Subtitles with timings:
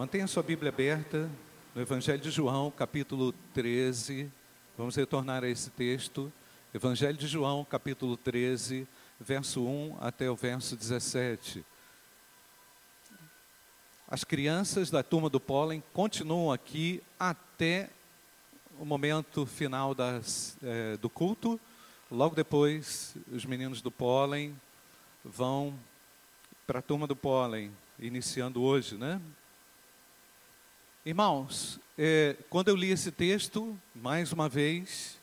[0.00, 1.30] Mantenha sua Bíblia aberta
[1.74, 4.32] no Evangelho de João, capítulo 13.
[4.74, 6.32] Vamos retornar a esse texto.
[6.72, 8.88] Evangelho de João, capítulo 13,
[9.20, 11.62] verso 1 até o verso 17.
[14.08, 17.90] As crianças da turma do pólen continuam aqui até
[18.78, 21.60] o momento final das, é, do culto.
[22.10, 24.58] Logo depois, os meninos do pólen
[25.22, 25.78] vão
[26.66, 29.20] para a turma do pólen, iniciando hoje, né?
[31.02, 35.18] Irmãos, é, quando eu li esse texto, mais uma vez,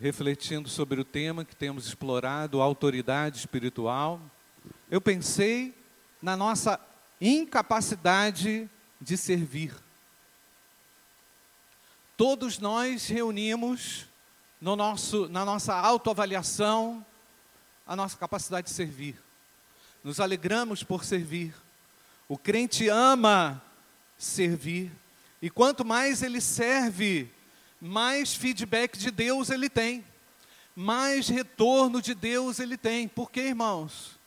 [0.00, 4.20] refletindo sobre o tema que temos explorado, autoridade espiritual,
[4.90, 5.72] eu pensei
[6.20, 6.80] na nossa
[7.20, 8.68] incapacidade
[9.00, 9.72] de servir.
[12.16, 14.08] Todos nós reunimos
[14.60, 17.06] no nosso, na nossa autoavaliação
[17.86, 19.16] a nossa capacidade de servir.
[20.02, 21.54] Nos alegramos por servir.
[22.28, 23.62] O crente ama
[24.22, 24.92] servir.
[25.40, 27.28] E quanto mais ele serve,
[27.80, 30.04] mais feedback de Deus ele tem.
[30.74, 33.08] Mais retorno de Deus ele tem.
[33.08, 34.18] Por quê, irmãos?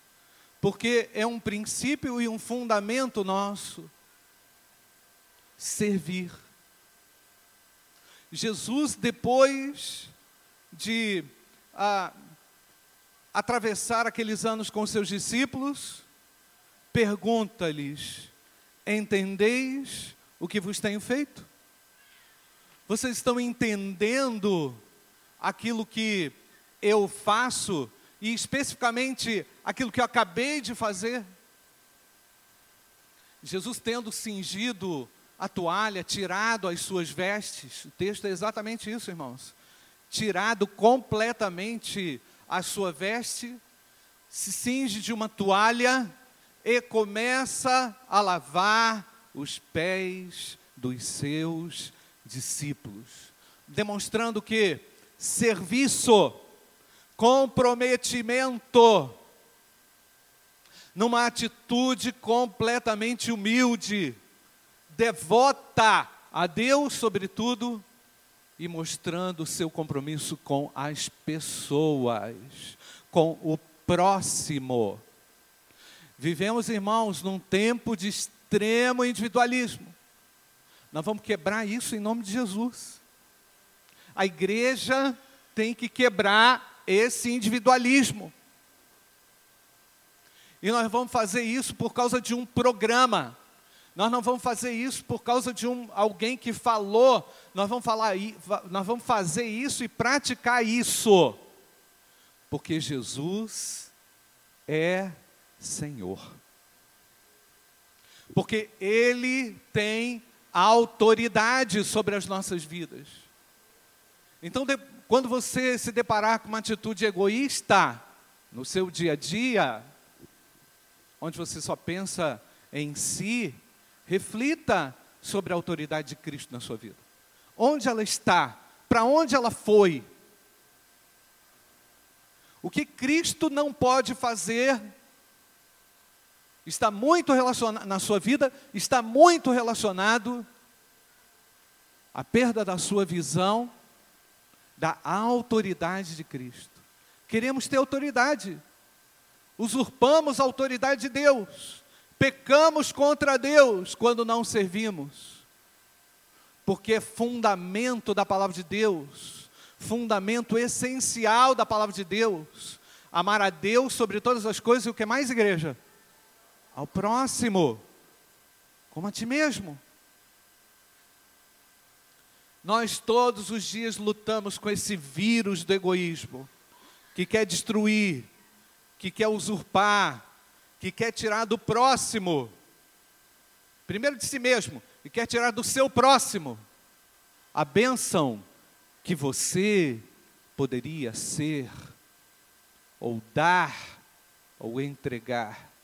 [0.59, 3.89] Porque é um princípio e um fundamento nosso.
[5.58, 6.31] Servir.
[8.31, 10.09] Jesus, depois
[10.73, 11.23] de
[11.73, 12.12] ah,
[13.34, 16.03] atravessar aqueles anos com seus discípulos,
[16.91, 18.34] pergunta-lhes:
[18.86, 21.45] Entendeis o que vos tenho feito?
[22.88, 24.80] Vocês estão entendendo
[25.39, 26.31] aquilo que
[26.81, 27.91] eu faço
[28.22, 31.25] e especificamente aquilo que eu acabei de fazer?
[33.41, 39.56] Jesus tendo cingido a toalha, tirado as suas vestes, o texto é exatamente isso, irmãos.
[40.09, 43.56] Tirado completamente a sua veste,
[44.30, 46.11] se cinge de uma toalha
[46.66, 51.94] e começa a lavar os pés dos seus
[52.25, 53.31] discípulos,
[53.67, 54.80] demonstrando que
[55.16, 56.33] serviço,
[57.16, 59.13] comprometimento,
[60.95, 64.16] numa atitude completamente humilde,
[64.90, 67.84] devota a Deus, sobretudo,
[68.57, 72.34] e mostrando o seu compromisso com as pessoas,
[73.11, 75.00] com o próximo.
[76.18, 79.94] Vivemos, irmãos, num tempo de extremo individualismo.
[80.92, 83.02] Nós vamos quebrar isso em nome de Jesus.
[84.16, 85.18] A igreja
[85.53, 88.31] tem que quebrar esse individualismo.
[90.62, 93.38] E nós vamos fazer isso por causa de um programa.
[93.96, 97.30] Nós não vamos fazer isso por causa de um, alguém que falou.
[97.53, 98.14] Nós vamos, falar,
[98.70, 101.38] nós vamos fazer isso e praticar isso.
[102.50, 103.92] Porque Jesus
[104.68, 105.12] é
[105.66, 106.34] Senhor.
[108.34, 113.08] Porque Ele tem autoridade sobre as nossas vidas.
[114.42, 114.78] Então, de,
[115.08, 118.02] quando você se deparar com uma atitude egoísta
[118.52, 119.84] no seu dia a dia,
[121.20, 123.53] onde você só pensa em si,
[124.06, 126.96] reflita sobre a autoridade de Cristo na sua vida.
[127.58, 128.59] Onde ela está?
[128.88, 130.03] Para onde ela foi?
[132.62, 134.82] O que Cristo não pode fazer
[136.66, 140.46] está muito relacionado na sua vida, está muito relacionado
[142.14, 143.72] à perda da sua visão
[144.78, 146.81] da autoridade de Cristo.
[147.28, 148.62] Queremos ter autoridade.
[149.58, 151.84] Usurpamos a autoridade de Deus.
[152.20, 155.46] Pecamos contra Deus quando não servimos.
[156.66, 159.46] Porque é fundamento da palavra de Deus
[159.86, 162.80] fundamento essencial da palavra de Deus.
[163.12, 165.78] Amar a Deus sobre todas as coisas e o que mais, igreja?
[166.75, 167.81] Ao próximo,
[168.91, 169.80] como a ti mesmo.
[172.63, 176.50] Nós todos os dias lutamos com esse vírus do egoísmo,
[177.14, 178.25] que quer destruir,
[178.97, 180.25] que quer usurpar,
[180.80, 182.52] que quer tirar do próximo,
[183.88, 186.59] primeiro de si mesmo, e quer tirar do seu próximo
[187.53, 188.44] a bênção
[189.03, 190.02] que você
[190.58, 191.70] poderia ser,
[192.99, 194.02] ou dar,
[194.59, 195.74] ou entregar.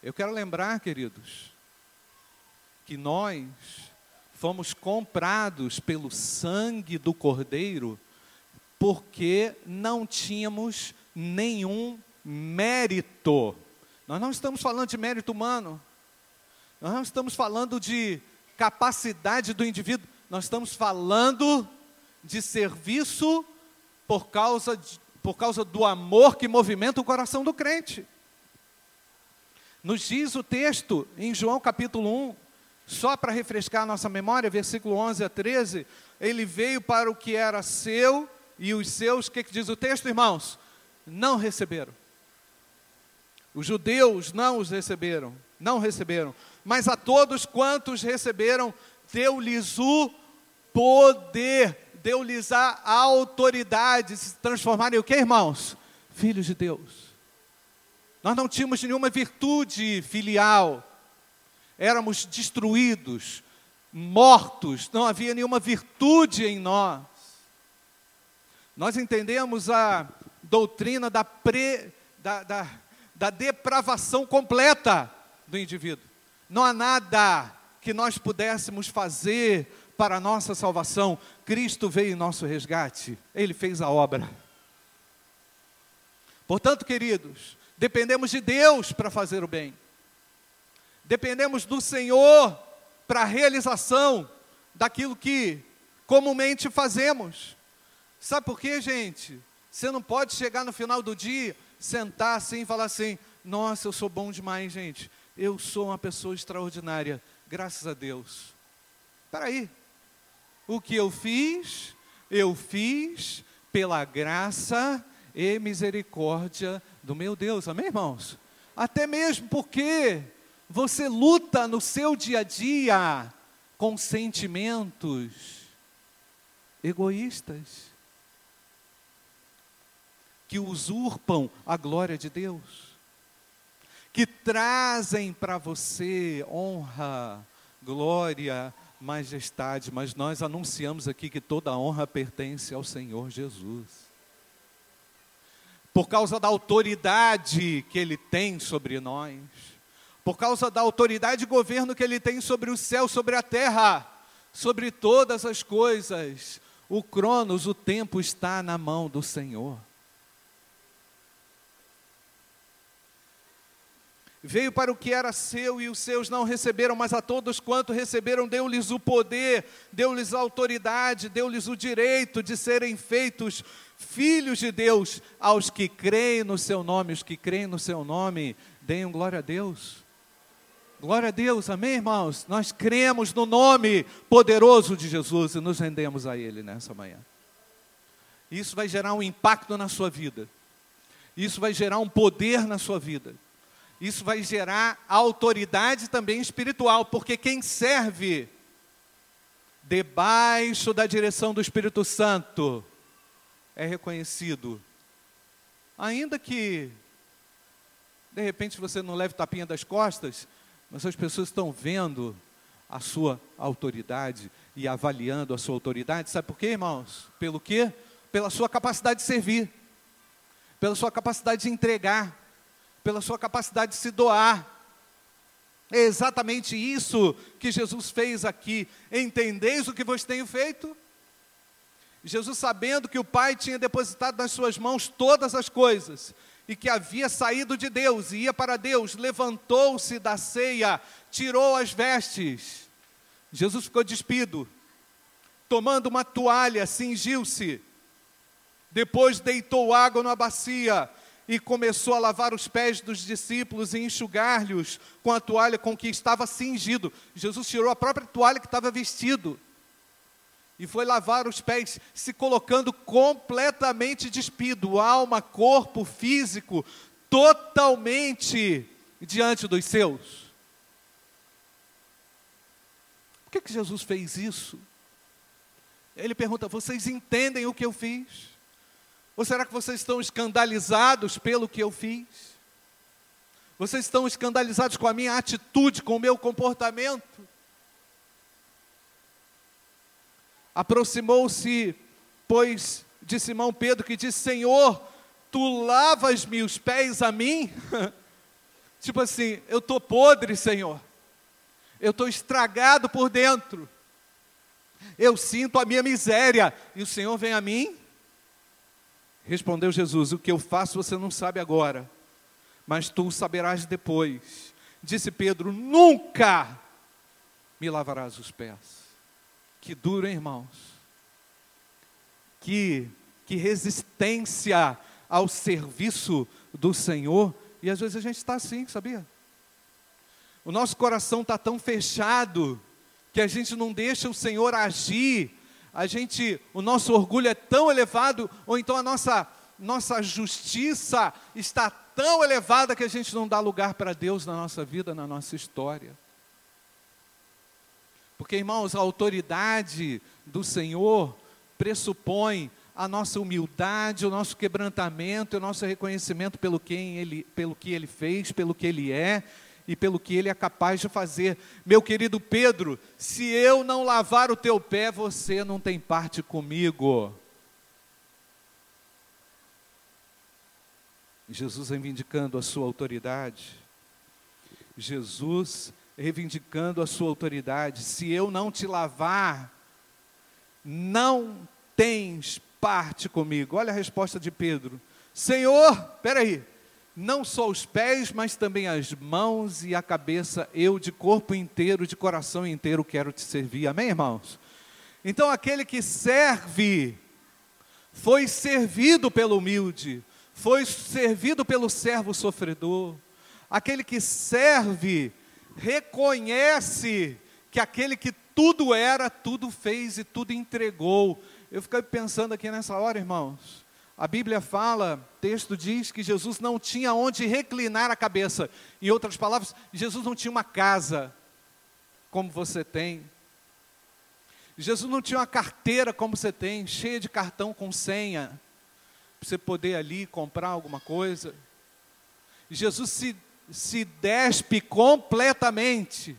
[0.00, 1.52] Eu quero lembrar, queridos,
[2.86, 3.48] que nós
[4.32, 7.98] fomos comprados pelo sangue do Cordeiro
[8.78, 13.56] porque não tínhamos nenhum mérito.
[14.06, 15.82] Nós não estamos falando de mérito humano,
[16.80, 18.22] nós não estamos falando de
[18.56, 21.68] capacidade do indivíduo, nós estamos falando
[22.22, 23.44] de serviço
[24.06, 28.06] por causa, de, por causa do amor que movimenta o coração do crente.
[29.88, 32.36] Nos diz o texto em João capítulo 1,
[32.86, 35.86] só para refrescar a nossa memória, versículo 11 a 13,
[36.20, 39.74] ele veio para o que era seu e os seus, o que, que diz o
[39.74, 40.58] texto, irmãos?
[41.06, 41.94] Não receberam.
[43.54, 48.74] Os judeus não os receberam, não receberam, mas a todos quantos receberam,
[49.10, 50.10] deu-lhes o
[50.70, 55.78] poder, deu-lhes a autoridade de se transformarem o que, irmãos?
[56.10, 57.07] Filhos de Deus.
[58.22, 60.84] Nós não tínhamos nenhuma virtude filial,
[61.78, 63.42] éramos destruídos,
[63.92, 67.02] mortos, não havia nenhuma virtude em nós.
[68.76, 70.08] Nós entendemos a
[70.42, 72.70] doutrina da, pre, da, da,
[73.14, 75.12] da depravação completa
[75.46, 76.04] do indivíduo.
[76.48, 81.18] Não há nada que nós pudéssemos fazer para a nossa salvação.
[81.44, 84.28] Cristo veio em nosso resgate, Ele fez a obra.
[86.46, 89.72] Portanto, queridos, dependemos de Deus para fazer o bem,
[91.04, 92.58] dependemos do Senhor
[93.06, 94.28] para a realização
[94.74, 95.64] daquilo que
[96.06, 97.56] comumente fazemos.
[98.20, 99.40] Sabe por quê, gente?
[99.70, 103.92] Você não pode chegar no final do dia, sentar assim e falar assim: Nossa, eu
[103.92, 105.10] sou bom demais, gente.
[105.36, 108.54] Eu sou uma pessoa extraordinária, graças a Deus.
[109.24, 109.70] Espera aí.
[110.66, 111.94] O que eu fiz,
[112.30, 115.04] eu fiz pela graça
[115.34, 117.66] e misericórdia do meu Deus.
[117.66, 118.38] Amém, irmãos?
[118.76, 120.22] Até mesmo porque
[120.68, 123.32] você luta no seu dia a dia
[123.78, 125.62] com sentimentos
[126.84, 127.90] egoístas
[130.46, 132.98] que usurpam a glória de Deus,
[134.12, 137.42] que trazem para você honra,
[137.82, 144.07] glória, majestade, mas nós anunciamos aqui que toda honra pertence ao Senhor Jesus.
[145.98, 149.40] Por causa da autoridade que Ele tem sobre nós
[150.28, 154.06] por causa da autoridade e governo que ele tem sobre o céu, sobre a terra,
[154.52, 156.60] sobre todas as coisas.
[156.86, 159.80] O Cronos, o tempo está na mão do Senhor.
[164.42, 167.94] Veio para o que era seu e os seus não receberam, mas a todos quanto
[167.94, 173.64] receberam, deu-lhes o poder, deu-lhes a autoridade, deu-lhes o direito de serem feitos
[173.98, 178.56] filhos de Deus, aos que creem no seu nome, os que creem no seu nome,
[178.80, 180.04] deem glória a Deus.
[181.00, 182.46] Glória a Deus, amém, irmãos?
[182.48, 187.18] Nós cremos no nome poderoso de Jesus e nos rendemos a Ele nessa manhã.
[188.50, 190.48] Isso vai gerar um impacto na sua vida,
[191.36, 193.34] isso vai gerar um poder na sua vida,
[194.00, 198.48] isso vai gerar autoridade também espiritual, porque quem serve
[199.82, 202.84] debaixo da direção do Espírito Santo
[203.78, 204.82] é reconhecido,
[205.96, 206.90] ainda que
[208.32, 210.48] de repente você não leve tapinha das costas,
[210.90, 212.36] mas as pessoas estão vendo
[212.88, 216.28] a sua autoridade e avaliando a sua autoridade.
[216.28, 217.28] Sabe por quê, irmãos?
[217.38, 217.92] Pelo quê?
[218.32, 219.72] Pela sua capacidade de servir,
[220.80, 222.36] pela sua capacidade de entregar,
[223.04, 224.66] pela sua capacidade de se doar.
[225.92, 228.88] É exatamente isso que Jesus fez aqui.
[229.12, 230.96] Entendeis o que vos tenho feito?
[232.28, 236.34] Jesus, sabendo que o Pai tinha depositado nas suas mãos todas as coisas,
[236.68, 241.90] e que havia saído de Deus e ia para Deus, levantou-se da ceia, tirou as
[241.90, 242.90] vestes.
[243.50, 244.68] Jesus ficou despido,
[245.68, 247.80] tomando uma toalha, cingiu-se.
[248.90, 251.08] Depois deitou água na bacia
[251.46, 256.08] e começou a lavar os pés dos discípulos e enxugar-lhes com a toalha com que
[256.08, 257.10] estava cingido.
[257.34, 259.58] Jesus tirou a própria toalha que estava vestido
[260.78, 266.84] e foi lavar os pés, se colocando completamente despido, alma, corpo, físico,
[267.28, 268.88] totalmente
[269.20, 270.48] diante dos seus.
[273.44, 274.78] Por que, que Jesus fez isso?
[276.14, 278.50] Ele pergunta: vocês entendem o que eu fiz?
[279.36, 282.26] Ou será que vocês estão escandalizados pelo que eu fiz?
[283.78, 287.47] Vocês estão escandalizados com a minha atitude, com o meu comportamento?
[290.78, 291.92] Aproximou-se,
[292.46, 295.02] pois, de Simão Pedro, que disse: Senhor,
[295.50, 297.68] tu lavas-me os pés a mim?
[299.00, 301.00] tipo assim, eu estou podre, Senhor.
[301.98, 303.88] Eu estou estragado por dentro.
[305.18, 306.72] Eu sinto a minha miséria.
[306.94, 307.96] E o Senhor vem a mim?
[309.42, 312.08] Respondeu Jesus: O que eu faço você não sabe agora,
[312.86, 314.72] mas tu saberás depois.
[315.02, 316.78] Disse Pedro: Nunca
[317.80, 318.97] me lavarás os pés.
[319.80, 320.68] Que duro, hein, irmãos?
[322.60, 323.08] Que,
[323.46, 327.54] que resistência ao serviço do Senhor.
[327.82, 329.26] E às vezes a gente está assim, sabia?
[330.68, 332.78] o nosso coração está tão fechado
[333.32, 335.50] que a gente não deixa o Senhor agir,
[335.94, 339.46] a gente, o nosso orgulho é tão elevado, ou então a nossa,
[339.78, 344.84] nossa justiça está tão elevada que a gente não dá lugar para Deus na nossa
[344.84, 346.14] vida, na nossa história.
[348.38, 351.36] Porque, irmãos, a autoridade do Senhor
[351.76, 357.92] pressupõe a nossa humildade, o nosso quebrantamento, o nosso reconhecimento pelo, quem ele, pelo que
[357.92, 359.42] Ele fez, pelo que Ele é
[359.88, 361.58] e pelo que Ele é capaz de fazer.
[361.84, 367.34] Meu querido Pedro, se eu não lavar o teu pé, você não tem parte comigo.
[371.48, 373.78] Jesus reivindicando a sua autoridade.
[374.96, 378.02] Jesus reivindicando a sua autoridade.
[378.02, 379.72] Se eu não te lavar,
[380.84, 383.76] não tens parte comigo.
[383.76, 385.00] Olha a resposta de Pedro:
[385.32, 386.62] Senhor, peraí,
[387.16, 392.06] não só os pés, mas também as mãos e a cabeça, eu de corpo inteiro,
[392.06, 393.86] de coração inteiro quero te servir.
[393.86, 394.58] Amém, irmãos?
[395.24, 397.18] Então aquele que serve,
[398.12, 403.14] foi servido pelo humilde, foi servido pelo servo sofredor.
[403.70, 405.32] Aquele que serve,
[405.78, 411.42] reconhece que aquele que tudo era, tudo fez e tudo entregou.
[411.70, 413.86] Eu fiquei pensando aqui nessa hora, irmãos.
[414.16, 418.68] A Bíblia fala, texto diz que Jesus não tinha onde reclinar a cabeça.
[419.00, 421.32] Em outras palavras, Jesus não tinha uma casa
[422.30, 423.30] como você tem.
[424.76, 428.60] Jesus não tinha uma carteira como você tem, cheia de cartão com senha,
[429.38, 431.54] para você poder ali comprar alguma coisa.
[432.70, 433.36] Jesus se
[433.70, 436.36] se despe completamente,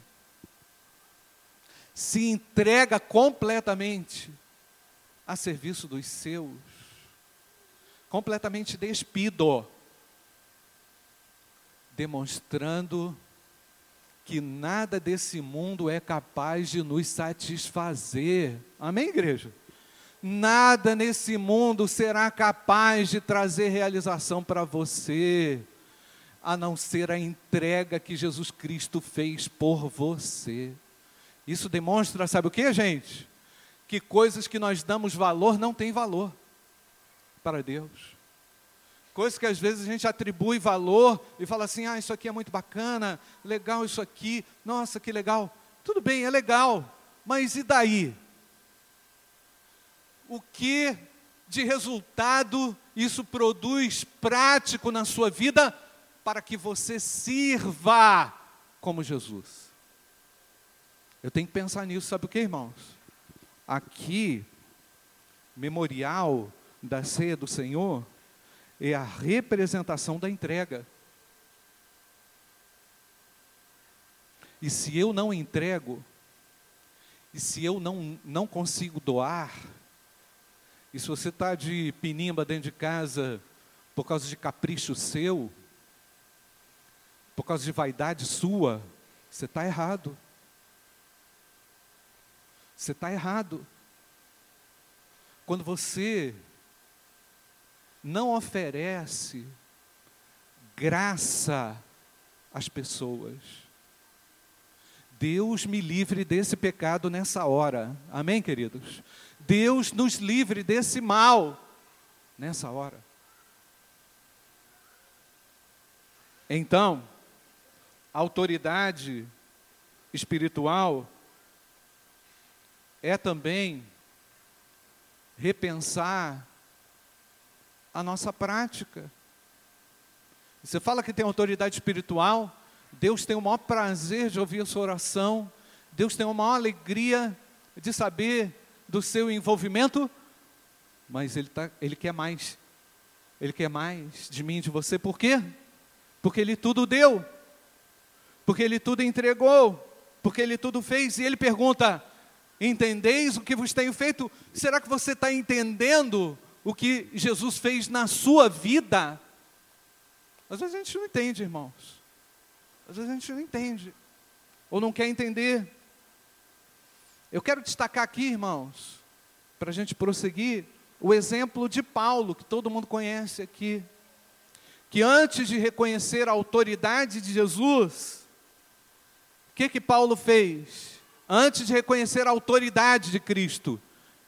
[1.94, 4.32] se entrega completamente
[5.28, 6.50] a serviço dos seus,
[8.10, 9.68] completamente despido,
[11.96, 13.16] demonstrando
[14.26, 18.60] que nada desse mundo é capaz de nos satisfazer.
[18.80, 19.52] Amém, igreja?
[20.22, 25.64] Nada nesse mundo será capaz de trazer realização para você
[26.50, 30.74] a não ser a entrega que Jesus Cristo fez por você.
[31.46, 33.30] Isso demonstra, sabe o que, gente?
[33.88, 36.34] Que coisas que nós damos valor não têm valor
[37.44, 37.92] para Deus.
[39.14, 42.32] Coisas que às vezes a gente atribui valor e fala assim: ah, isso aqui é
[42.32, 45.56] muito bacana, legal isso aqui, nossa, que legal.
[45.84, 48.16] Tudo bem, é legal, mas e daí?
[50.28, 50.98] O que
[51.48, 55.78] de resultado isso produz prático na sua vida?
[56.24, 58.34] Para que você sirva
[58.80, 59.70] como Jesus.
[61.22, 62.74] Eu tenho que pensar nisso, sabe o que, irmãos?
[63.68, 64.46] Aqui,
[65.56, 68.06] memorial da ceia do Senhor
[68.80, 70.88] é a representação da entrega.
[74.62, 76.04] E se eu não entrego,
[77.34, 79.54] e se eu não, não consigo doar,
[80.94, 83.42] e se você está de pinimba dentro de casa
[83.94, 85.52] por causa de capricho seu,
[87.40, 88.84] por causa de vaidade sua,
[89.32, 90.18] você está errado.
[92.76, 93.66] Você está errado.
[95.46, 96.36] Quando você
[98.04, 99.48] não oferece
[100.76, 101.82] graça
[102.54, 103.38] às pessoas,
[105.18, 107.96] Deus me livre desse pecado nessa hora.
[108.12, 109.02] Amém, queridos?
[109.40, 111.58] Deus nos livre desse mal
[112.38, 113.02] nessa hora.
[116.50, 117.02] Então,
[118.14, 119.28] autoridade
[120.14, 121.08] espiritual
[123.02, 123.86] é também
[125.38, 126.46] repensar
[127.94, 129.12] a nossa prática.
[130.64, 132.56] Você fala que tem autoridade espiritual,
[132.92, 135.52] Deus tem o maior prazer de ouvir a sua oração,
[135.92, 137.38] Deus tem a maior alegria
[137.78, 138.54] de saber
[138.88, 140.10] do seu envolvimento,
[141.08, 142.58] mas Ele, tá, ele quer mais.
[143.40, 145.42] Ele quer mais de mim de você, por quê?
[146.22, 147.24] Porque Ele tudo deu
[148.50, 149.78] porque ele tudo entregou,
[150.24, 152.04] porque ele tudo fez, e ele pergunta:
[152.60, 154.32] Entendeis o que vos tenho feito?
[154.52, 159.22] Será que você está entendendo o que Jesus fez na sua vida?
[160.50, 162.02] Às vezes a gente não entende, irmãos.
[162.90, 163.94] Às vezes a gente não entende,
[164.68, 165.72] ou não quer entender.
[167.32, 169.00] Eu quero destacar aqui, irmãos,
[169.60, 170.66] para a gente prosseguir,
[171.00, 173.84] o exemplo de Paulo, que todo mundo conhece aqui,
[174.90, 178.28] que antes de reconhecer a autoridade de Jesus,
[179.60, 181.02] que que Paulo fez?
[181.28, 183.78] Antes de reconhecer a autoridade de Cristo,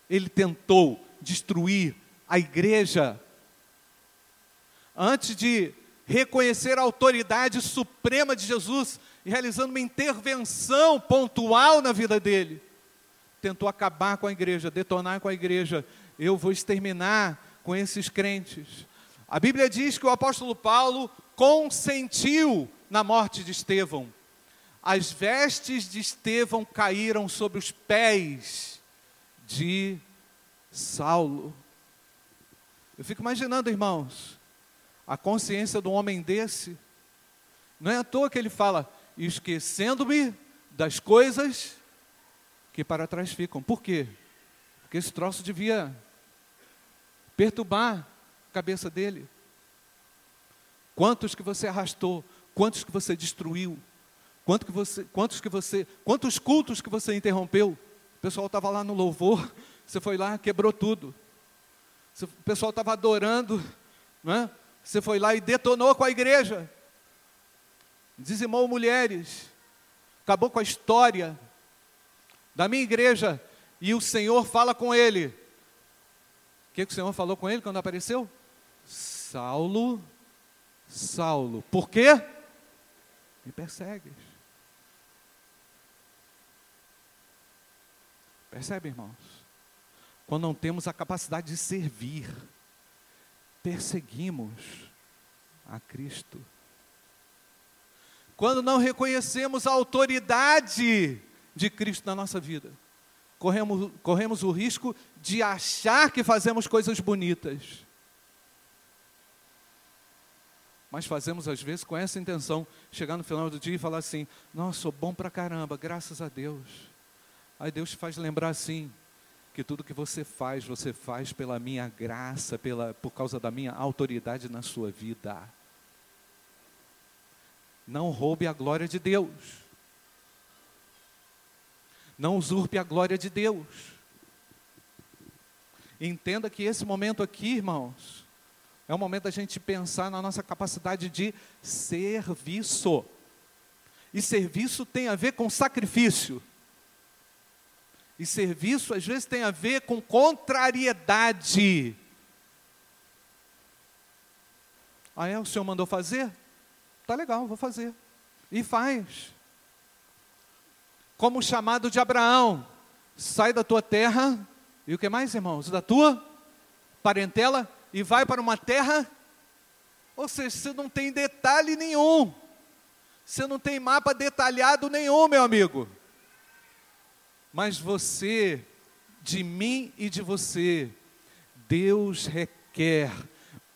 [0.10, 1.96] ele tentou destruir
[2.28, 3.18] a igreja.
[4.94, 5.74] Antes de
[6.06, 12.62] reconhecer a autoridade suprema de Jesus realizando uma intervenção pontual na vida dele.
[13.42, 15.86] Tentou acabar com a igreja, detonar com a igreja.
[16.20, 18.86] Eu vou exterminar com esses crentes.
[19.30, 24.12] A Bíblia diz que o apóstolo Paulo consentiu na morte de Estevão.
[24.82, 28.82] As vestes de Estevão caíram sobre os pés
[29.46, 30.00] de
[30.72, 31.56] Saulo.
[32.98, 34.40] Eu fico imaginando, irmãos,
[35.06, 36.78] a consciência de um homem desse.
[37.80, 40.34] Não é à toa que ele fala, esquecendo-me
[40.72, 41.76] das coisas
[42.74, 43.62] que para trás ficam.
[43.62, 44.08] Por quê?
[44.82, 45.96] Porque esse troço devia
[47.36, 48.08] perturbar
[48.50, 49.28] a cabeça dele.
[50.96, 52.24] Quantos que você arrastou?
[52.54, 53.80] Quantos que você destruiu?
[54.46, 57.70] Quanto que você, quantos que você, quantos cultos que você interrompeu?
[57.70, 59.52] O pessoal estava lá no louvor,
[59.86, 61.14] você foi lá, quebrou tudo.
[62.22, 63.64] O pessoal estava adorando,
[64.24, 64.50] não é?
[64.84, 66.70] Você foi lá e detonou com a igreja.
[68.18, 69.50] Dizimou mulheres.
[70.24, 71.40] Acabou com a história
[72.54, 73.42] da minha igreja.
[73.80, 75.28] E o Senhor fala com ele.
[75.28, 78.30] O que, que o Senhor falou com ele quando apareceu?
[78.86, 80.04] Saulo,
[80.88, 81.64] Saulo.
[81.72, 82.14] Por quê?
[83.46, 84.31] Me persegues.
[88.52, 89.16] Percebe, irmãos?
[90.28, 92.30] Quando não temos a capacidade de servir,
[93.64, 94.92] perseguimos
[95.66, 96.44] a Cristo.
[98.36, 101.22] Quando não reconhecemos a autoridade
[101.56, 102.72] de Cristo na nossa vida,
[103.40, 107.86] corremos, corremos o risco de achar que fazemos coisas bonitas.
[110.90, 114.28] Mas fazemos às vezes com essa intenção, chegar no final do dia e falar assim:
[114.54, 116.91] Nossa, sou bom pra caramba, graças a Deus.
[117.62, 118.92] Aí Deus te faz lembrar assim:
[119.54, 123.72] que tudo que você faz, você faz pela minha graça, pela, por causa da minha
[123.72, 125.48] autoridade na sua vida.
[127.86, 129.30] Não roube a glória de Deus.
[132.18, 133.68] Não usurpe a glória de Deus.
[136.00, 138.26] Entenda que esse momento aqui, irmãos,
[138.88, 141.32] é o momento da gente pensar na nossa capacidade de
[141.62, 143.06] serviço.
[144.12, 146.42] E serviço tem a ver com sacrifício.
[148.22, 151.98] E serviço às vezes tem a ver com contrariedade.
[155.16, 155.40] Ah, é?
[155.40, 156.32] O senhor mandou fazer?
[157.08, 157.92] Tá legal, vou fazer.
[158.52, 159.34] E faz.
[161.18, 162.68] Como o chamado de Abraão:
[163.18, 164.38] sai da tua terra,
[164.86, 165.72] e o que mais, irmãos?
[165.72, 166.24] Da tua
[167.02, 169.10] parentela, e vai para uma terra.
[170.16, 172.32] Ou seja, você não tem detalhe nenhum.
[173.26, 175.90] Você não tem mapa detalhado nenhum, meu amigo
[177.52, 178.64] mas você,
[179.22, 180.90] de mim e de você,
[181.68, 183.12] Deus requer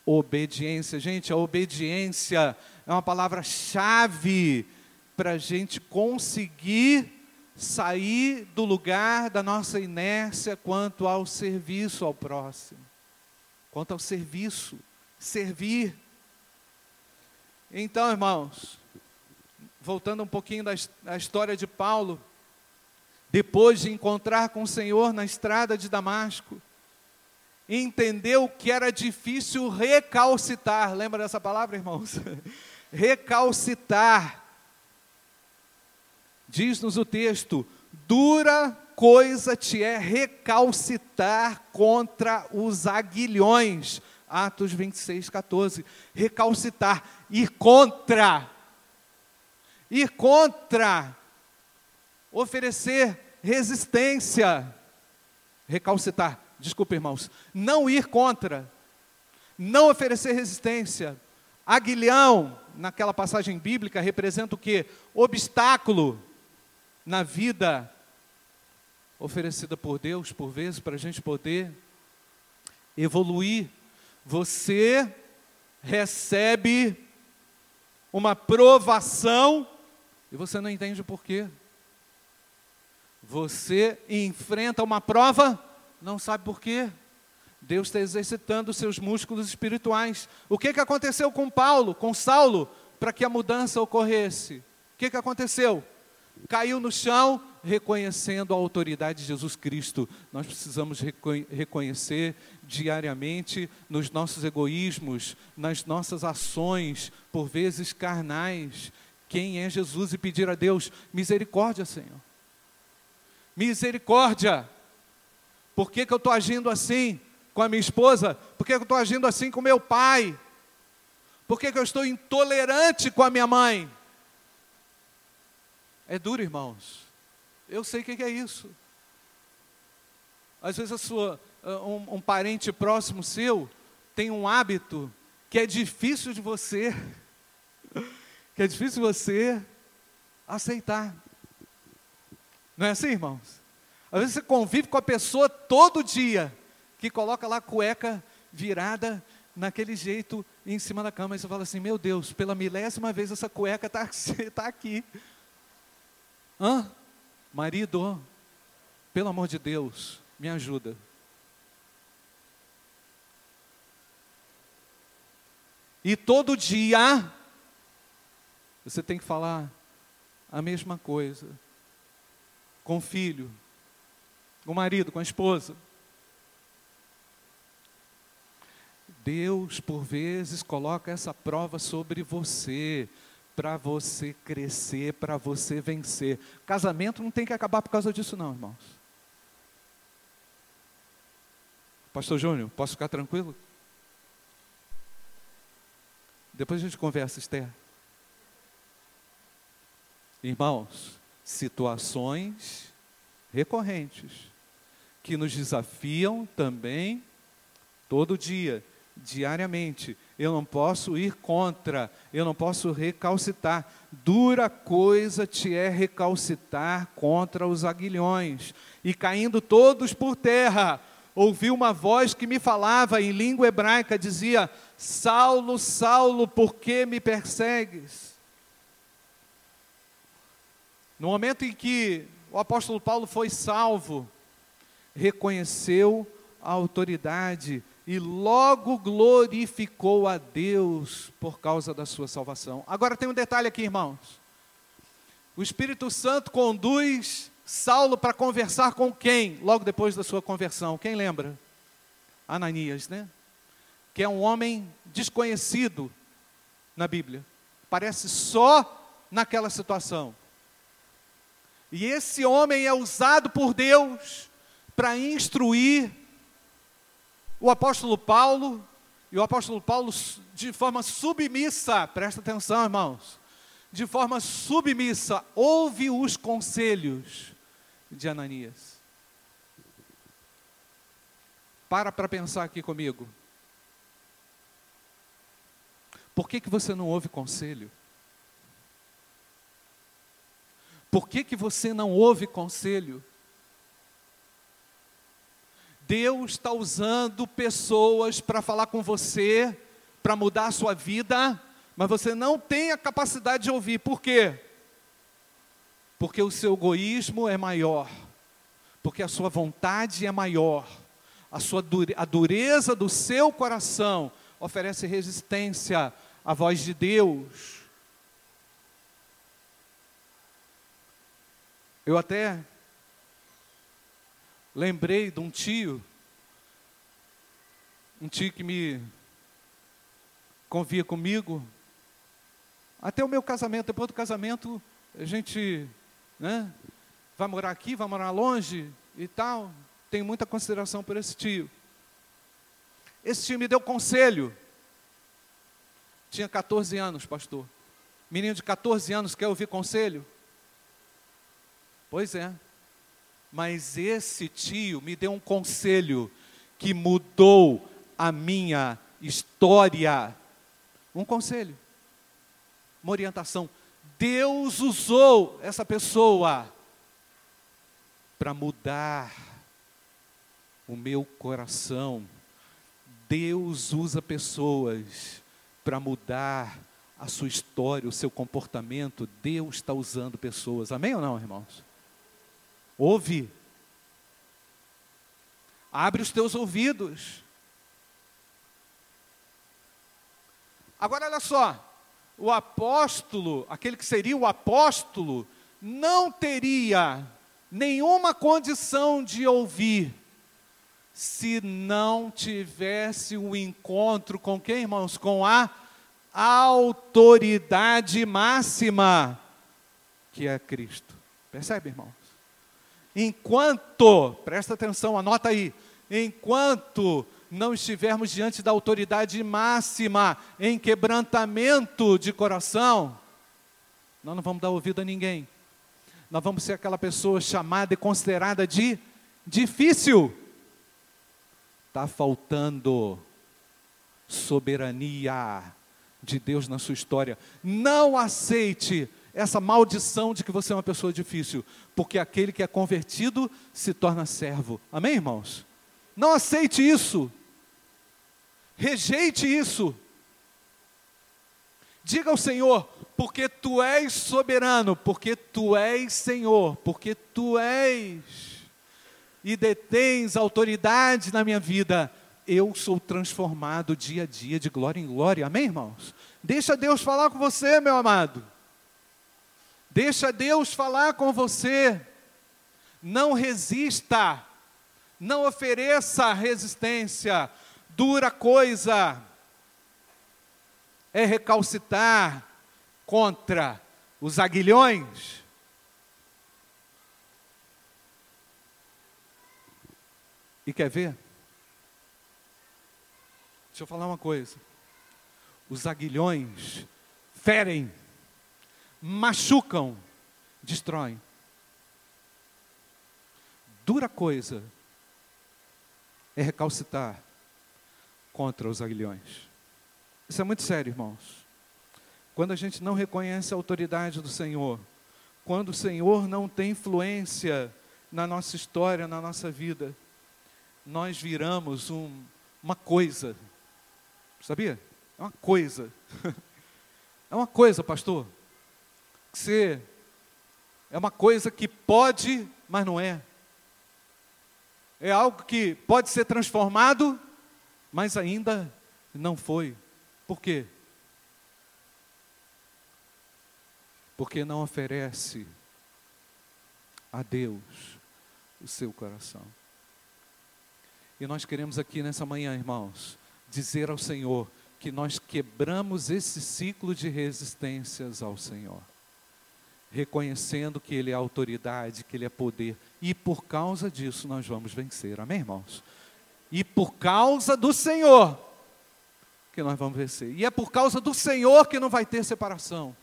[0.05, 0.99] obediência.
[0.99, 4.65] Gente, a obediência é uma palavra-chave
[5.15, 7.11] para a gente conseguir
[7.55, 12.79] sair do lugar da nossa inércia quanto ao serviço ao próximo,
[13.71, 14.77] quanto ao serviço,
[15.17, 15.97] servir.
[17.71, 18.77] Então, irmãos,
[19.81, 22.21] voltando um pouquinho da, da história de Paulo,
[23.31, 26.61] depois de encontrar com o Senhor na estrada de Damasco,
[27.67, 30.93] entendeu que era difícil recalcitar.
[30.93, 32.19] Lembra dessa palavra, irmãos?
[32.91, 34.43] recalcitar.
[36.47, 37.65] Diz-nos o texto:
[38.07, 44.01] dura coisa te é recalcitar contra os aguilhões.
[44.27, 45.85] Atos 26, 14.
[46.13, 48.49] Recalcitar, ir contra.
[49.89, 51.15] Ir contra.
[52.36, 54.76] Oferecer resistência.
[55.65, 57.32] Recalcitar, desculpa, irmãos.
[57.54, 58.69] Não ir contra,
[59.58, 61.15] não oferecer resistência.
[61.65, 64.86] Aguilhão, naquela passagem bíblica, representa o que?
[65.13, 66.21] Obstáculo
[67.06, 67.89] na vida
[69.17, 71.71] oferecida por Deus, por vezes, para a gente poder
[72.98, 73.69] evoluir.
[74.26, 75.10] Você
[75.82, 77.02] recebe
[78.12, 79.65] uma provação
[80.30, 81.48] e você não entende o porquê.
[83.27, 85.59] Você enfrenta uma prova,
[86.01, 86.89] não sabe por quê.
[87.59, 90.29] Deus está exercitando seus músculos espirituais.
[90.47, 94.57] O que, que aconteceu com Paulo, com Saulo, para que a mudança ocorresse?
[94.57, 95.83] O que, que aconteceu?
[96.47, 100.07] Caiu no chão, reconhecendo a autoridade de Jesus Cristo.
[100.31, 101.01] Nós precisamos
[101.49, 108.93] reconhecer diariamente nos nossos egoísmos, nas nossas ações, por vezes carnais,
[109.27, 112.21] quem é Jesus e pedir a Deus misericórdia, Senhor.
[113.55, 114.69] Misericórdia.
[115.75, 117.19] Por que, que eu estou agindo assim
[117.53, 118.35] com a minha esposa?
[118.57, 120.37] Por que, que eu estou agindo assim com meu pai?
[121.47, 123.89] Por que, que eu estou intolerante com a minha mãe?
[126.07, 127.05] É duro, irmãos.
[127.67, 128.69] Eu sei o que, que é isso.
[130.61, 133.69] Às vezes a sua, um, um parente próximo seu
[134.15, 135.11] tem um hábito
[135.49, 136.93] que é difícil de você,
[138.55, 139.61] que é difícil você
[140.47, 141.15] aceitar.
[142.77, 143.61] Não é assim, irmãos?
[144.11, 146.55] Às vezes você convive com a pessoa todo dia,
[146.97, 149.23] que coloca lá a cueca virada
[149.55, 153.31] naquele jeito em cima da cama, e você fala assim: Meu Deus, pela milésima vez
[153.31, 154.07] essa cueca está
[154.53, 155.03] tá aqui.
[156.59, 156.91] Hã?
[157.53, 158.21] Marido,
[159.13, 160.95] pelo amor de Deus, me ajuda.
[166.03, 167.31] E todo dia
[168.83, 169.71] você tem que falar
[170.51, 171.47] a mesma coisa
[172.86, 173.52] com o filho,
[174.63, 175.76] com o marido, com a esposa.
[179.26, 183.10] Deus, por vezes, coloca essa prova sobre você,
[183.56, 186.39] para você crescer, para você vencer.
[186.65, 189.00] Casamento não tem que acabar por causa disso, não, irmãos.
[192.13, 193.56] Pastor Júnior, posso ficar tranquilo?
[196.54, 197.67] Depois a gente conversa, Esther.
[200.43, 202.91] Irmãos, situações
[203.53, 204.51] recorrentes
[205.21, 207.23] que nos desafiam também
[208.10, 208.84] todo dia,
[209.15, 210.17] diariamente.
[210.38, 213.89] Eu não posso ir contra, eu não posso recalcitar.
[214.12, 218.73] Dura coisa te é recalcitar contra os aguilhões.
[219.03, 220.99] E caindo todos por terra,
[221.34, 227.19] ouvi uma voz que me falava em língua hebraica, dizia: Saulo, Saulo, por que me
[227.19, 228.35] persegues?
[231.19, 234.30] No momento em que o apóstolo Paulo foi salvo,
[235.15, 236.28] reconheceu
[236.62, 242.84] a autoridade e logo glorificou a Deus por causa da sua salvação.
[242.86, 244.39] Agora tem um detalhe aqui, irmãos.
[245.56, 249.58] O Espírito Santo conduz Saulo para conversar com quem?
[249.62, 250.97] Logo depois da sua conversão.
[250.97, 251.58] Quem lembra?
[252.47, 253.28] Ananias, né?
[254.13, 256.12] Que é um homem desconhecido
[256.95, 257.43] na Bíblia.
[257.89, 260.36] Parece só naquela situação.
[261.91, 264.50] E esse homem é usado por Deus
[264.95, 266.12] para instruir
[267.60, 268.88] o apóstolo Paulo,
[269.32, 270.12] e o apóstolo Paulo,
[270.54, 273.39] de forma submissa, presta atenção, irmãos,
[273.91, 277.54] de forma submissa, ouve os conselhos
[278.12, 279.02] de Ananias.
[281.88, 283.28] Para para pensar aqui comigo.
[286.34, 287.89] Por que, que você não ouve conselho?
[291.15, 293.23] Por que, que você não ouve conselho?
[296.01, 299.80] Deus está usando pessoas para falar com você,
[300.21, 301.58] para mudar a sua vida,
[301.95, 303.99] mas você não tem a capacidade de ouvir.
[303.99, 304.60] Por quê?
[306.19, 308.10] Porque o seu egoísmo é maior,
[309.01, 310.86] porque a sua vontade é maior,
[311.49, 316.12] a, sua dure, a dureza do seu coração oferece resistência
[316.43, 317.85] à voz de Deus.
[322.05, 322.63] Eu até
[324.75, 326.03] lembrei de um tio,
[328.21, 329.01] um tio que me
[330.69, 331.67] convia comigo,
[333.01, 334.79] até o meu casamento, depois do casamento,
[335.17, 335.89] a gente
[336.39, 336.71] né,
[337.35, 339.73] vai morar aqui, vai morar longe e tal.
[340.11, 341.67] Tenho muita consideração por esse tio.
[343.23, 344.55] Esse tio me deu conselho.
[346.29, 347.67] Tinha 14 anos, pastor.
[348.29, 350.23] Menino de 14 anos quer ouvir conselho?
[352.09, 352.53] Pois é.
[353.51, 356.29] Mas esse tio me deu um conselho
[356.77, 357.87] que mudou
[358.17, 360.35] a minha história.
[361.13, 361.77] Um conselho,
[363.01, 363.69] uma orientação.
[364.19, 366.69] Deus usou essa pessoa
[368.37, 369.33] para mudar
[370.85, 372.27] o meu coração.
[373.29, 375.41] Deus usa pessoas
[375.83, 376.77] para mudar
[377.17, 379.29] a sua história, o seu comportamento.
[379.41, 380.91] Deus está usando pessoas.
[380.91, 381.85] Amém ou não, irmãos?
[382.97, 383.51] Ouve.
[385.91, 387.43] Abre os teus ouvidos.
[390.99, 391.86] Agora olha só,
[392.38, 395.47] o apóstolo, aquele que seria o apóstolo,
[395.81, 397.25] não teria
[397.69, 400.13] nenhuma condição de ouvir
[401.13, 405.17] se não tivesse o um encontro com quem, irmãos?
[405.17, 405.69] Com a
[406.34, 409.39] autoridade máxima,
[410.34, 411.15] que é Cristo.
[411.49, 412.24] Percebe, irmãos?
[413.15, 415.73] Enquanto, presta atenção, anota aí,
[416.12, 423.17] enquanto não estivermos diante da autoridade máxima em quebrantamento de coração,
[424.23, 425.47] nós não vamos dar ouvido a ninguém.
[426.30, 428.99] Nós vamos ser aquela pessoa chamada e considerada de
[429.45, 430.36] difícil.
[431.88, 433.17] Está faltando
[434.28, 435.63] soberania
[436.21, 437.38] de Deus na sua história.
[437.63, 442.67] Não aceite essa maldição de que você é uma pessoa difícil, porque aquele que é
[442.67, 444.80] convertido se torna servo.
[444.89, 445.65] Amém, irmãos?
[446.15, 447.30] Não aceite isso.
[448.78, 449.93] Rejeite isso.
[452.02, 452.86] Diga ao Senhor,
[453.17, 458.24] porque tu és soberano, porque tu és Senhor, porque tu és
[459.43, 462.12] e detens autoridade na minha vida,
[462.48, 465.45] eu sou transformado dia a dia de glória em glória.
[465.45, 466.15] Amém, irmãos?
[466.43, 468.54] Deixa Deus falar com você, meu amado.
[469.95, 472.05] Deixa Deus falar com você.
[473.01, 474.45] Não resista.
[475.17, 477.49] Não ofereça resistência.
[477.91, 479.23] Dura coisa
[481.13, 482.45] é recalcitar
[483.05, 483.81] contra
[484.19, 485.41] os aguilhões.
[490.67, 491.17] E quer ver?
[493.69, 494.58] Deixa eu falar uma coisa.
[495.69, 496.86] Os aguilhões
[497.34, 497.89] ferem
[499.07, 499.95] machucam,
[500.63, 501.21] destroem.
[503.85, 504.63] Dura coisa
[506.35, 507.21] é recalcitar
[508.33, 509.47] contra os aguilhões.
[510.27, 511.45] Isso é muito sério, irmãos.
[512.33, 514.79] Quando a gente não reconhece a autoridade do Senhor,
[515.45, 517.71] quando o Senhor não tem influência
[518.11, 519.95] na nossa história, na nossa vida,
[520.83, 522.23] nós viramos um,
[522.63, 523.35] uma coisa.
[524.41, 524.79] Sabia?
[525.19, 525.93] É uma coisa.
[527.27, 528.27] É uma coisa, pastor
[529.38, 529.82] ser
[530.95, 533.21] é uma coisa que pode, mas não é.
[535.00, 537.19] É algo que pode ser transformado,
[537.91, 538.74] mas ainda
[539.13, 539.76] não foi.
[540.26, 540.65] Por quê?
[544.15, 545.45] Porque não oferece
[547.12, 548.00] a Deus
[548.62, 549.45] o seu coração.
[551.19, 553.19] E nós queremos aqui nessa manhã, irmãos,
[553.50, 558.82] dizer ao Senhor que nós quebramos esse ciclo de resistências ao Senhor
[559.95, 562.77] reconhecendo que Ele é autoridade, que Ele é poder.
[563.01, 565.19] E por causa disso nós vamos vencer.
[565.21, 565.81] Amém, irmãos?
[566.51, 568.38] E por causa do Senhor
[569.53, 570.36] que nós vamos vencer.
[570.36, 572.95] E é por causa do Senhor que não vai ter separação.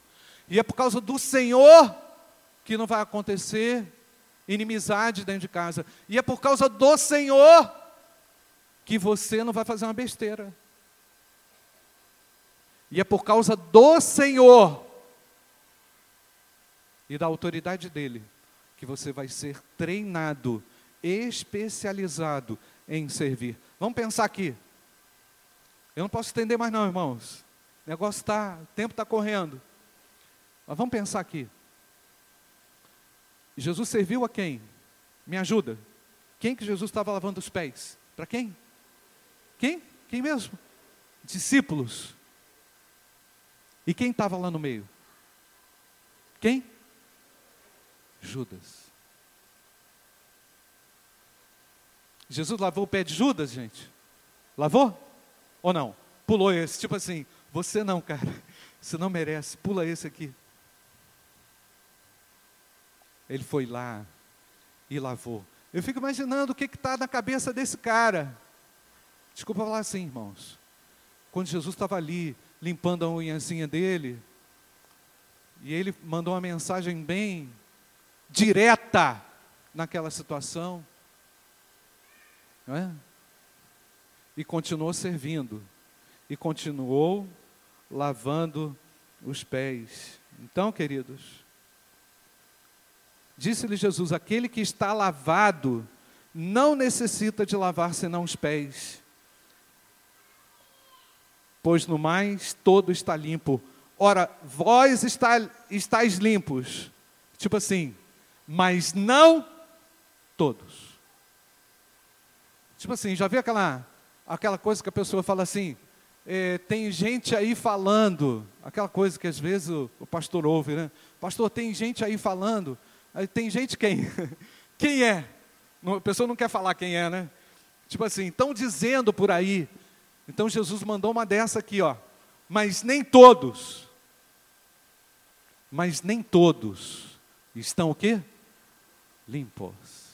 [0.48, 1.96] E é por causa do Senhor
[2.62, 3.90] que não vai acontecer
[4.46, 5.86] inimizade dentro de casa.
[6.06, 7.72] E é por causa do Senhor
[8.84, 10.54] que você não vai fazer uma besteira.
[12.90, 14.91] E é por causa do Senhor
[17.12, 18.24] e da autoridade dele,
[18.74, 20.64] que você vai ser treinado,
[21.02, 23.58] especializado em servir.
[23.78, 24.56] Vamos pensar aqui.
[25.94, 27.44] Eu não posso estender mais não, irmãos.
[27.86, 29.60] O negócio está, o tempo está correndo.
[30.66, 31.46] Mas vamos pensar aqui.
[33.58, 34.62] Jesus serviu a quem?
[35.26, 35.78] Me ajuda.
[36.38, 37.98] Quem que Jesus estava lavando os pés?
[38.16, 38.56] Para quem?
[39.58, 39.82] Quem?
[40.08, 40.58] Quem mesmo?
[41.22, 42.14] Discípulos.
[43.86, 44.88] E quem estava lá no meio?
[46.40, 46.71] Quem?
[48.22, 48.90] Judas.
[52.28, 53.90] Jesus lavou o pé de Judas, gente?
[54.56, 54.98] Lavou?
[55.60, 55.94] Ou não?
[56.26, 58.20] Pulou esse, tipo assim, você não, cara,
[58.80, 60.32] você não merece, pula esse aqui.
[63.28, 64.06] Ele foi lá
[64.88, 65.44] e lavou.
[65.72, 68.36] Eu fico imaginando o que está na cabeça desse cara.
[69.34, 70.58] Desculpa falar assim, irmãos.
[71.30, 74.22] Quando Jesus estava ali, limpando a unhazinha dele,
[75.62, 77.52] e ele mandou uma mensagem bem
[78.32, 79.22] direta
[79.74, 80.84] naquela situação.
[82.66, 82.90] Não é?
[84.36, 85.62] E continuou servindo.
[86.28, 87.28] E continuou
[87.90, 88.76] lavando
[89.22, 90.18] os pés.
[90.40, 91.44] Então, queridos,
[93.36, 95.86] disse-lhe Jesus: aquele que está lavado
[96.34, 99.02] não necessita de lavar senão os pés,
[101.62, 103.60] pois no mais todo está limpo.
[103.98, 105.38] Ora, vós está,
[105.70, 106.90] estáis limpos.
[107.36, 107.94] Tipo assim,
[108.54, 109.48] mas não
[110.36, 111.00] todos.
[112.76, 113.88] Tipo assim, já viu aquela,
[114.26, 115.74] aquela coisa que a pessoa fala assim,
[116.26, 120.90] é, tem gente aí falando, aquela coisa que às vezes o, o, pastor ouve, né?
[121.18, 122.76] Pastor, tem gente aí falando,
[123.14, 124.06] aí tem gente quem?
[124.76, 125.26] quem é?
[125.86, 127.30] A pessoa não quer falar quem é, né?
[127.88, 129.66] Tipo assim, estão dizendo por aí.
[130.28, 131.96] Então Jesus mandou uma dessa aqui, ó.
[132.50, 133.88] Mas nem todos.
[135.70, 137.18] Mas nem todos
[137.54, 138.20] estão o quê?
[139.28, 140.12] Limpos.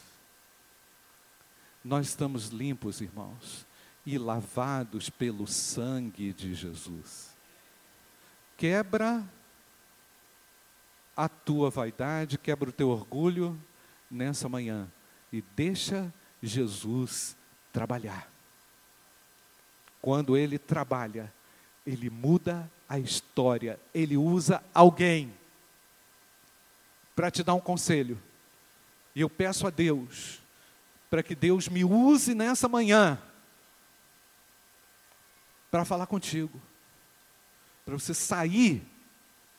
[1.85, 3.67] Nós estamos limpos, irmãos.
[4.07, 7.37] e lavados pelo sangue de Jesus.
[8.57, 9.23] Quebra
[11.15, 13.61] a tua vaidade, quebra o teu orgulho
[14.11, 14.89] nessa manhã
[15.31, 16.11] e deixa
[16.43, 17.37] Jesus
[17.71, 18.31] trabalhar.
[20.01, 21.31] Quando ele trabalha,
[21.87, 25.35] ele muda a história, ele usa alguém
[27.15, 28.19] para te dar um conselho.
[29.19, 30.41] E eu peço a Deus
[31.11, 33.21] para que Deus me use nessa manhã
[35.73, 36.63] para falar contigo,
[37.85, 38.81] para você sair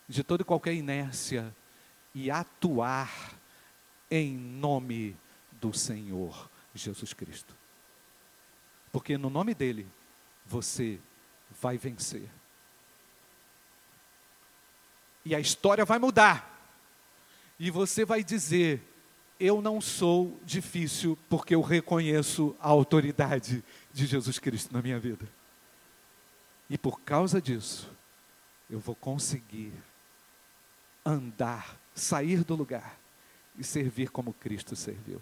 [0.08, 1.54] de toda e qualquer inércia
[2.15, 3.38] e atuar
[4.10, 5.17] em nome
[5.52, 7.54] do Senhor Jesus Cristo.
[8.93, 9.86] Porque no nome dele
[10.45, 11.02] você
[11.62, 12.30] vai vencer.
[15.26, 16.50] E a história vai mudar.
[17.60, 18.88] E você vai dizer:
[19.39, 25.28] Eu não sou difícil, porque eu reconheço a autoridade de Jesus Cristo na minha vida.
[26.69, 27.89] E por causa disso,
[28.69, 29.73] eu vou conseguir
[31.06, 32.99] andar, sair do lugar
[33.58, 35.21] e servir como Cristo serviu.